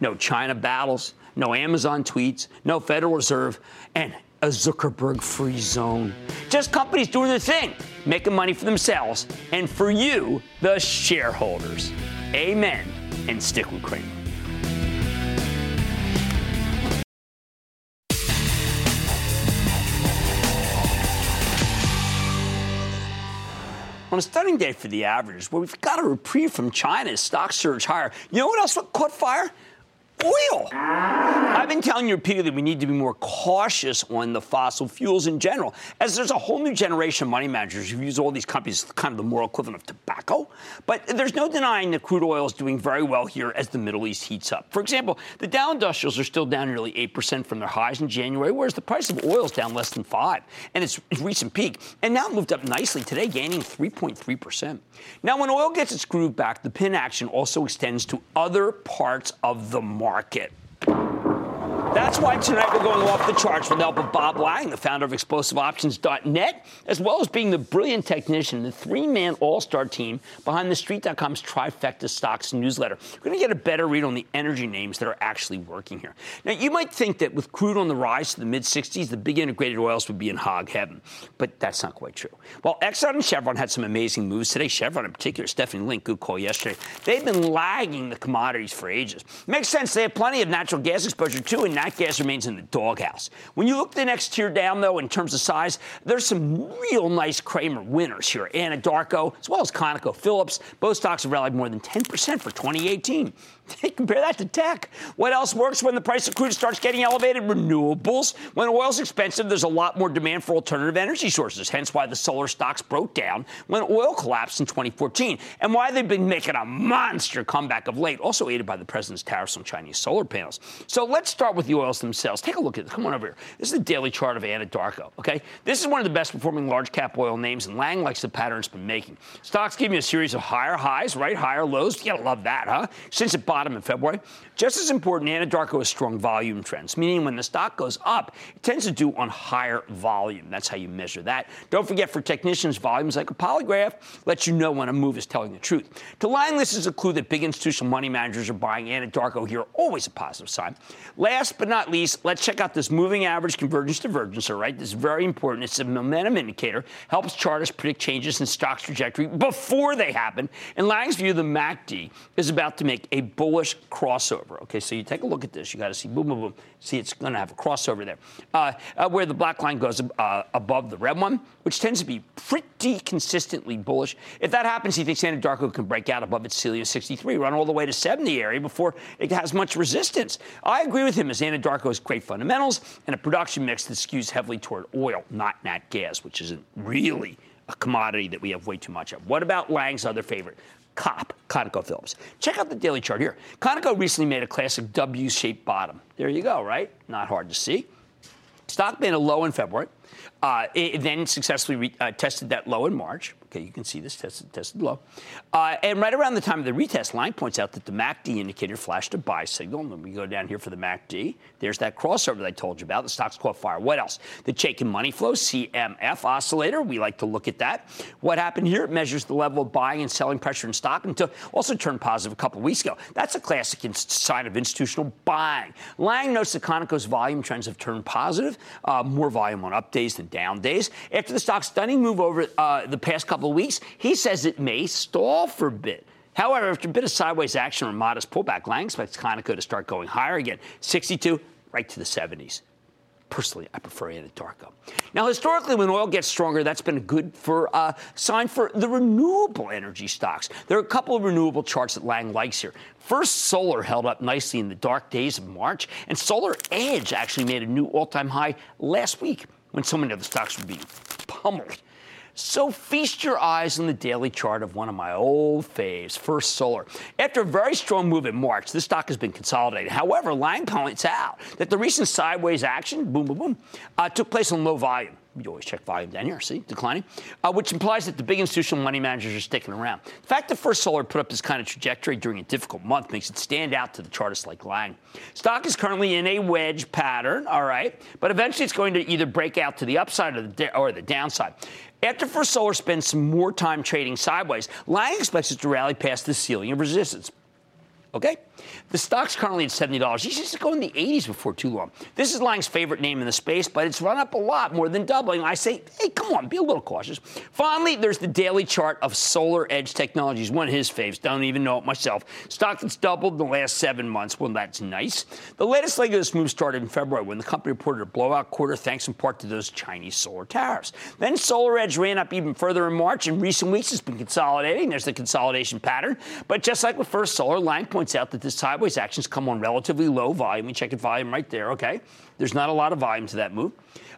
[0.00, 3.60] no China battles, no Amazon tweets, no Federal Reserve,
[3.94, 6.14] and a Zuckerberg free zone.
[6.50, 7.72] Just companies doing their thing,
[8.04, 11.92] making money for themselves and for you, the shareholders.
[12.34, 12.86] Amen.
[13.28, 14.04] And stick with Cramer.
[24.12, 27.20] On a stunning day for the averages, where we've got a reprieve from China as
[27.20, 28.12] stocks surge higher.
[28.30, 29.50] You know what else caught fire?
[30.24, 30.68] Oil.
[30.72, 35.26] I've been telling you repeatedly we need to be more cautious on the fossil fuels
[35.26, 38.44] in general, as there's a whole new generation of money managers who use all these
[38.44, 40.48] companies as kind of the moral equivalent of tobacco.
[40.86, 44.06] But there's no denying that crude oil is doing very well here as the Middle
[44.06, 44.66] East heats up.
[44.70, 48.52] For example, the Dow Industrials are still down nearly 8% from their highs in January,
[48.52, 50.42] whereas the price of oil is down less than 5
[50.74, 54.78] and its recent peak, and now moved up nicely today, gaining 3.3%.
[55.22, 59.32] Now, when oil gets its groove back, the pin action also extends to other parts
[59.42, 60.52] of the market market.
[61.96, 64.76] That's why tonight we're going off the charts with the help of Bob Lang, the
[64.76, 70.70] founder of ExplosiveOptions.net, as well as being the brilliant technician, the three-man all-star team behind
[70.70, 72.98] the Street.com's Trifecta Stocks newsletter.
[73.14, 75.98] We're going to get a better read on the energy names that are actually working
[75.98, 76.14] here.
[76.44, 79.38] Now, you might think that with crude on the rise to the mid-60s, the big
[79.38, 81.00] integrated oils would be in hog heaven,
[81.38, 82.28] but that's not quite true.
[82.60, 86.20] While Exxon and Chevron had some amazing moves today, Chevron in particular, Stephanie Link, good
[86.20, 89.24] call yesterday, they've been lagging the commodities for ages.
[89.46, 89.94] Makes sense.
[89.94, 93.30] They have plenty of natural gas exposure too, and nat gas remains in the doghouse.
[93.54, 97.08] When you look the next tier down, though, in terms of size, there's some real
[97.08, 98.50] nice Cramer winners here.
[98.54, 100.60] Anadarko, as well as ConocoPhillips.
[100.80, 103.32] Both stocks have rallied more than 10% for 2018.
[103.96, 104.90] Compare that to tech.
[105.16, 107.42] What else works when the price of crude starts getting elevated?
[107.42, 108.36] Renewables.
[108.54, 112.16] When oil's expensive, there's a lot more demand for alternative energy sources, hence why the
[112.16, 116.64] solar stocks broke down when oil collapsed in 2014, and why they've been making a
[116.64, 120.60] monster comeback of late, also aided by the president's tariffs on Chinese solar panels.
[120.86, 122.40] So let's start with the oils themselves.
[122.40, 122.94] Take a look at this.
[122.94, 123.36] Come on over here.
[123.58, 125.42] This is the daily chart of Anadarko, okay?
[125.64, 128.28] This is one of the best performing large cap oil names, and Lang likes the
[128.28, 129.16] pattern it's been making.
[129.42, 131.36] Stocks give you a series of higher highs, right?
[131.36, 131.98] Higher lows.
[131.98, 132.86] You gotta love that, huh?
[133.10, 134.20] Since it bottom in February.
[134.54, 138.62] Just as important, Anadarko has strong volume trends, meaning when the stock goes up, it
[138.62, 140.50] tends to do on higher volume.
[140.50, 141.48] That's how you measure that.
[141.70, 143.94] Don't forget, for technicians, volumes like a polygraph
[144.26, 145.88] lets you know when a move is telling the truth.
[146.18, 149.64] To Lang, this is a clue that big institutional money managers are buying Anadarko here,
[149.72, 150.76] always a positive sign.
[151.16, 154.78] Last but not least, let's check out this moving average convergence divergence, all right?
[154.78, 155.64] This is very important.
[155.64, 160.50] It's a momentum indicator, helps chartists predict changes in stock's trajectory before they happen.
[160.76, 164.60] In Lang's view, the MACD is about to make a bullish crossover.
[164.62, 165.72] Okay, so you take a look at this.
[165.72, 166.54] You got to see boom, boom, boom.
[166.80, 168.18] See, it's going to have a crossover there,
[168.52, 172.06] uh, uh, where the black line goes uh, above the red one, which tends to
[172.06, 174.16] be pretty consistently bullish.
[174.40, 177.52] If that happens, he thinks Anadarko can break out above its ceiling of 63, run
[177.52, 180.40] all the way to 70 area before it has much resistance.
[180.64, 184.28] I agree with him as Anadarko has great fundamentals and a production mix that skews
[184.28, 188.76] heavily toward oil, not nat gas, which isn't really a commodity that we have way
[188.76, 189.24] too much of.
[189.28, 190.58] What about Lang's other favorite?
[190.96, 192.14] COP, ConocoPhillips.
[192.40, 193.36] Check out the daily chart here.
[193.60, 196.00] Conoco recently made a classic W-shaped bottom.
[196.16, 196.90] There you go, right?
[197.08, 197.86] Not hard to see.
[198.66, 199.86] Stock made a low in February,
[200.42, 203.34] Uh, it then successfully re- uh, tested that low in March.
[203.56, 204.98] Okay, you can see this tested, tested low.
[205.50, 208.36] Uh, and right around the time of the retest, Lang points out that the MACD
[208.36, 209.80] indicator flashed a buy signal.
[209.80, 211.36] And then we go down here for the MACD.
[211.58, 213.04] There's that crossover that I told you about.
[213.04, 213.78] The stock's caught fire.
[213.78, 214.18] What else?
[214.44, 216.82] The Chaikin Money Flow, CMF oscillator.
[216.82, 217.88] We like to look at that.
[218.20, 218.84] What happened here?
[218.84, 222.34] It measures the level of buying and selling pressure in stock until also turned positive
[222.34, 222.98] a couple weeks ago.
[223.14, 225.72] That's a classic sign of institutional buying.
[225.96, 230.16] Lang notes that Conoco's volume trends have turned positive, uh, more volume on up days
[230.16, 230.90] than down days.
[231.10, 233.80] After the stock's stunning move over uh, the past couple couple weeks.
[233.98, 236.04] He says it may stall for a bit.
[236.34, 239.86] However, after a bit of sideways action or modest pullback, Lang expects Conoco to start
[239.86, 240.58] going higher again.
[240.80, 242.62] 62 right to the 70s.
[243.30, 244.72] Personally, I prefer Anadarko.
[245.14, 248.88] Now, historically, when oil gets stronger, that's been a good for uh, sign for the
[248.88, 250.48] renewable energy stocks.
[250.66, 252.74] There are a couple of renewable charts that Lang likes here.
[252.98, 257.46] First, solar held up nicely in the dark days of March, and Solar Edge actually
[257.46, 260.84] made a new all-time high last week when so many other stocks were being
[261.26, 261.80] pummeled.
[262.38, 266.50] So feast your eyes on the daily chart of one of my old faves, First
[266.50, 266.84] Solar.
[267.18, 269.90] After a very strong move in March, this stock has been consolidated.
[269.90, 273.58] However, Lang points out that the recent sideways action, boom, boom, boom,
[273.96, 275.16] uh, took place on low volume.
[275.38, 277.04] You always check volume down here, see, declining,
[277.44, 280.00] uh, which implies that the big institutional money managers are sticking around.
[280.22, 283.12] The fact that First Solar put up this kind of trajectory during a difficult month
[283.12, 284.96] makes it stand out to the chartists like Lang.
[285.34, 289.26] Stock is currently in a wedge pattern, all right, but eventually it's going to either
[289.26, 291.52] break out to the upside or the, or the downside.
[292.02, 296.26] After First Solar spends some more time trading sideways, Lang expects it to rally past
[296.26, 297.32] the ceiling of resistance.
[298.14, 298.36] Okay?
[298.90, 300.24] The stock's currently at $70.
[300.24, 301.90] You should go in the 80s before too long.
[302.14, 304.88] This is Lang's favorite name in the space, but it's run up a lot, more
[304.88, 305.42] than doubling.
[305.42, 307.18] I say, hey, come on, be a little cautious.
[307.52, 311.20] Finally, there's the daily chart of SolarEdge Technologies, one of his faves.
[311.20, 312.24] Don't even know it myself.
[312.48, 314.38] Stock that's doubled in the last seven months.
[314.38, 315.26] Well, that's nice.
[315.56, 318.50] The latest leg of this move started in February when the company reported a blowout
[318.50, 320.92] quarter thanks in part to those Chinese solar tariffs.
[321.18, 323.26] Then SolarEdge ran up even further in March.
[323.28, 324.88] In recent weeks, it's been consolidating.
[324.88, 326.16] There's the consolidation pattern.
[326.48, 329.60] But just like with First Solar, Lang points out that this sideways actions come on
[329.60, 330.66] relatively low volume.
[330.66, 332.00] We check the volume right there, okay?
[332.38, 333.72] There's not a lot of volume to that move.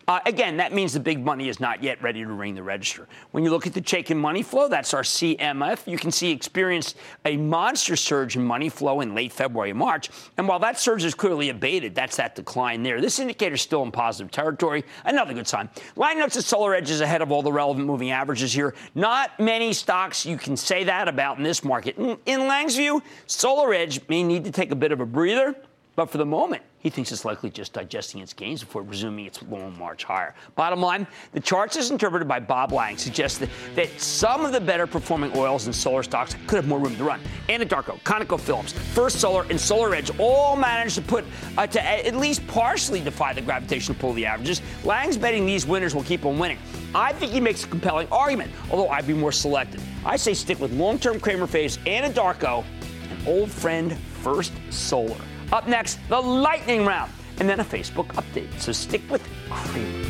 [0.08, 3.06] Uh, again, that means the big money is not yet ready to ring the register.
[3.32, 6.96] When you look at the Chaikin money flow, that's our CMF, you can see experienced
[7.26, 10.08] a monster surge in money flow in late February and March.
[10.38, 13.02] And while that surge is clearly abated, that's that decline there.
[13.02, 14.82] This indicator is still in positive territory.
[15.04, 15.68] Another good sign.
[15.94, 18.74] Lang notes that SolarEdge is ahead of all the relevant moving averages here.
[18.94, 21.98] Not many stocks you can say that about in this market.
[21.98, 25.54] In, in Lang's view, SolarEdge may need to take a bit of a breather.
[25.96, 29.42] But for the moment, he thinks it's likely just digesting its gains before resuming its
[29.42, 30.34] long march higher.
[30.54, 34.60] Bottom line, the charts as interpreted by Bob Lang suggest that, that some of the
[34.60, 37.20] better performing oils and solar stocks could have more room to run.
[37.48, 41.24] Anadarko, ConocoPhillips, First Solar, and SolarEdge all managed to put
[41.56, 44.62] uh, to at least partially defy the gravitational pull of the averages.
[44.84, 46.58] Lang's betting these winners will keep on winning.
[46.94, 49.84] I think he makes a compelling argument, although I'd be more selective.
[50.04, 52.64] I say stick with long-term Cramer phase Anadarko
[53.10, 55.16] and old friend First Solar.
[55.50, 58.52] Up next, the lightning round, and then a Facebook update.
[58.60, 60.04] So stick with Cramer.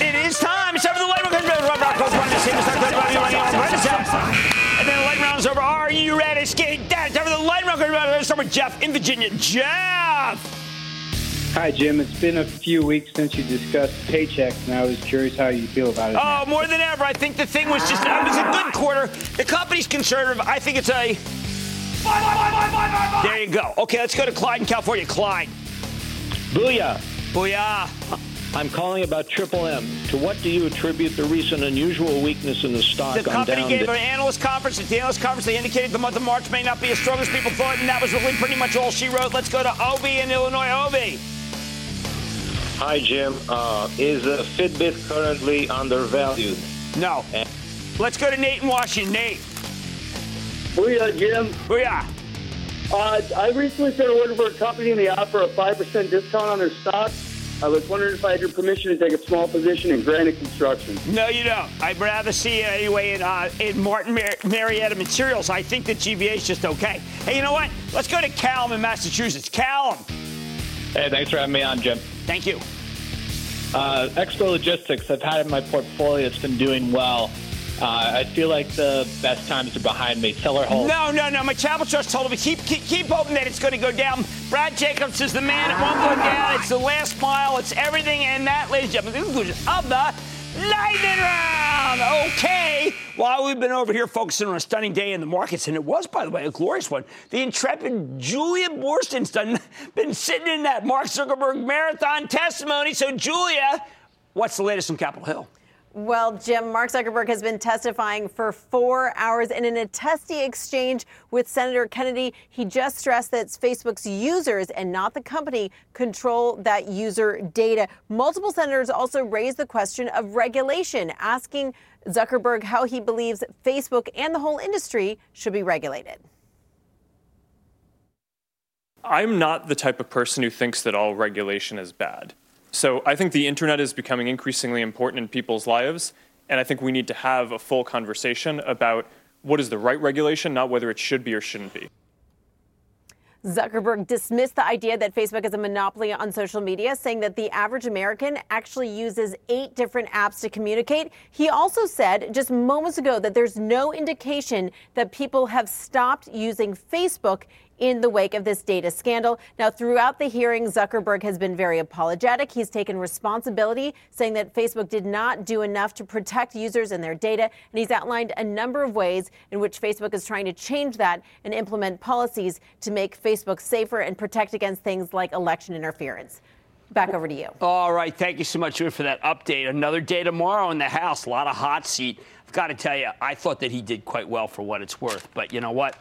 [0.00, 0.74] It is time.
[0.74, 1.44] It's time for the lightning round.
[4.78, 5.60] And then the lightning round is over.
[5.60, 6.44] Are you ready?
[6.46, 7.12] Skate that.
[7.12, 8.24] Time for the lightning round.
[8.24, 9.30] Start with Jeff in Virginia.
[9.36, 10.67] Jeff.
[11.58, 11.98] Hi, Jim.
[11.98, 15.66] It's been a few weeks since you discussed Paychex, and I was curious how you
[15.66, 16.14] feel about it.
[16.14, 16.44] Oh, now.
[16.46, 17.02] more than ever.
[17.02, 19.08] I think the thing was just, uh, it was a good quarter.
[19.36, 20.40] The company's conservative.
[20.46, 21.18] I think it's a.
[23.24, 23.74] There you go.
[23.76, 25.04] Okay, let's go to Clyde in California.
[25.04, 25.48] Clyde.
[26.52, 27.00] Booyah.
[27.32, 27.90] Booyah.
[28.54, 29.84] I'm calling about Triple M.
[30.10, 33.16] To what do you attribute the recent unusual weakness in the stock?
[33.16, 34.78] The company gave an analyst conference.
[34.78, 37.18] At the analyst conference, they indicated the month of March may not be as strong
[37.18, 39.34] as people thought, and that was really pretty much all she wrote.
[39.34, 40.70] Let's go to Obi in Illinois.
[40.86, 41.18] Obi.
[42.78, 43.34] Hi, Jim.
[43.48, 46.56] Uh, is uh, Fitbit currently undervalued?
[46.96, 47.24] No.
[47.34, 47.48] And-
[47.98, 49.12] Let's go to Nate in Washington.
[49.12, 49.38] Nate.
[50.76, 51.48] Booyah, Jim.
[51.66, 52.06] Booyah.
[52.92, 56.60] Uh, I recently started working for a company and they offer a 5% discount on
[56.60, 57.10] their stock.
[57.60, 60.38] I was wondering if I had your permission to take a small position in Granite
[60.38, 60.96] Construction.
[61.08, 61.68] No, you don't.
[61.82, 65.50] I'd rather see you anyway in, uh, in Martin Mar- Marietta Materials.
[65.50, 67.00] I think that GVA is just okay.
[67.24, 67.68] Hey, you know what?
[67.92, 69.48] Let's go to Callum in Massachusetts.
[69.48, 69.98] Callum.
[70.92, 71.98] Hey, thanks for having me on, Jim.
[72.28, 72.58] Thank you.
[73.74, 76.26] Uh, XPO Logistics, I've had in my portfolio.
[76.26, 77.30] It's been doing well.
[77.80, 80.34] Uh, I feel like the best times are behind me.
[80.34, 80.88] Seller hold.
[80.88, 81.42] No, no, no.
[81.42, 84.26] My charitable trust told me keep, keep keep hoping that it's going to go down.
[84.50, 85.70] Brad Jacobs is the man.
[85.70, 86.56] It won't go down.
[86.56, 87.56] It's the last mile.
[87.56, 88.24] It's everything.
[88.24, 90.12] And that, ladies and gentlemen, is of the
[90.58, 92.00] lightning round.
[92.28, 95.76] Okay, While we've been over here focusing on a stunning day in the markets, and
[95.76, 99.58] it was, by the way, a glorious one, the intrepid Julia Boorstin's done,
[99.94, 102.94] been sitting in that Mark Zuckerberg marathon testimony.
[102.94, 103.84] So, Julia,
[104.34, 105.48] what's the latest on Capitol Hill?
[105.98, 111.04] Well, Jim, Mark Zuckerberg has been testifying for four hours, and in a testy exchange
[111.32, 116.86] with Senator Kennedy, he just stressed that Facebook's users and not the company control that
[116.86, 117.88] user data.
[118.08, 121.74] Multiple senators also raised the question of regulation, asking
[122.06, 126.18] Zuckerberg how he believes Facebook and the whole industry should be regulated.
[129.02, 132.34] I'm not the type of person who thinks that all regulation is bad.
[132.70, 136.12] So I think the internet is becoming increasingly important in people's lives,
[136.48, 139.06] and I think we need to have a full conversation about
[139.42, 141.88] what is the right regulation, not whether it should be or shouldn't be.
[143.46, 147.48] Zuckerberg dismissed the idea that Facebook is a monopoly on social media, saying that the
[147.50, 151.12] average American actually uses eight different apps to communicate.
[151.30, 156.74] He also said just moments ago that there's no indication that people have stopped using
[156.74, 157.44] Facebook
[157.78, 159.38] in the wake of this data scandal.
[159.58, 162.52] Now, throughout the hearing, Zuckerberg has been very apologetic.
[162.52, 167.14] He's taken responsibility, saying that Facebook did not do enough to protect users and their
[167.14, 167.44] data.
[167.44, 171.22] And he's outlined a number of ways in which Facebook is trying to change that
[171.44, 176.42] and implement policies to make Facebook safer and protect against things like election interference.
[176.92, 177.48] Back over to you.
[177.60, 178.14] All right.
[178.14, 179.68] Thank you so much for that update.
[179.68, 181.26] Another day tomorrow in the House.
[181.26, 182.18] A lot of hot seat.
[182.46, 184.98] I've got to tell you, I thought that he did quite well for what it's
[184.98, 185.28] worth.
[185.34, 185.98] But you know what?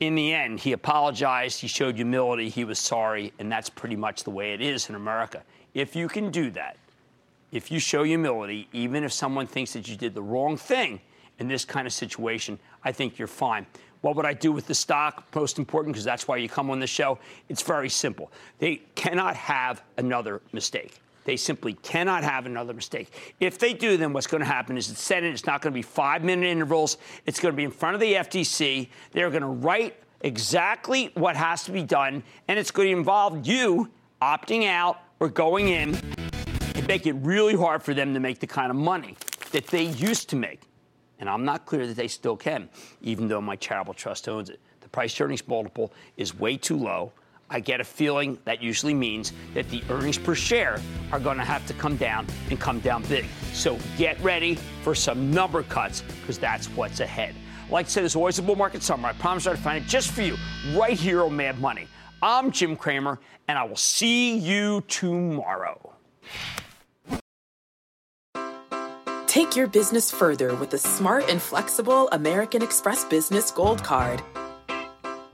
[0.00, 4.24] In the end, he apologized, he showed humility, he was sorry, and that's pretty much
[4.24, 5.42] the way it is in America.
[5.74, 6.76] If you can do that,
[7.52, 11.00] if you show humility, even if someone thinks that you did the wrong thing
[11.38, 13.66] in this kind of situation, I think you're fine.
[14.02, 15.26] What would I do with the stock?
[15.34, 17.18] Most important, because that's why you come on the show.
[17.48, 18.30] It's very simple.
[18.58, 21.00] They cannot have another mistake.
[21.26, 23.34] They simply cannot have another mistake.
[23.40, 25.74] If they do, then what's going to happen is the Senate, it's not going to
[25.74, 26.98] be five minute intervals.
[27.26, 28.88] It's going to be in front of the FTC.
[29.10, 33.44] They're going to write exactly what has to be done, and it's going to involve
[33.44, 33.90] you
[34.22, 35.98] opting out or going in
[36.76, 39.16] and make it really hard for them to make the kind of money
[39.50, 40.62] that they used to make.
[41.18, 42.68] And I'm not clear that they still can,
[43.00, 44.60] even though my charitable trust owns it.
[44.80, 47.12] The price earnings multiple is way too low.
[47.48, 50.80] I get a feeling that usually means that the earnings per share
[51.12, 53.26] are going to have to come down and come down big.
[53.52, 57.34] So get ready for some number cuts because that's what's ahead.
[57.70, 59.12] Like I said, there's always a bull market somewhere.
[59.12, 60.36] I promise I'll find it just for you
[60.74, 61.86] right here on Mad Money.
[62.22, 65.92] I'm Jim Cramer, and I will see you tomorrow.
[69.26, 74.22] Take your business further with the smart and flexible American Express Business Gold Card.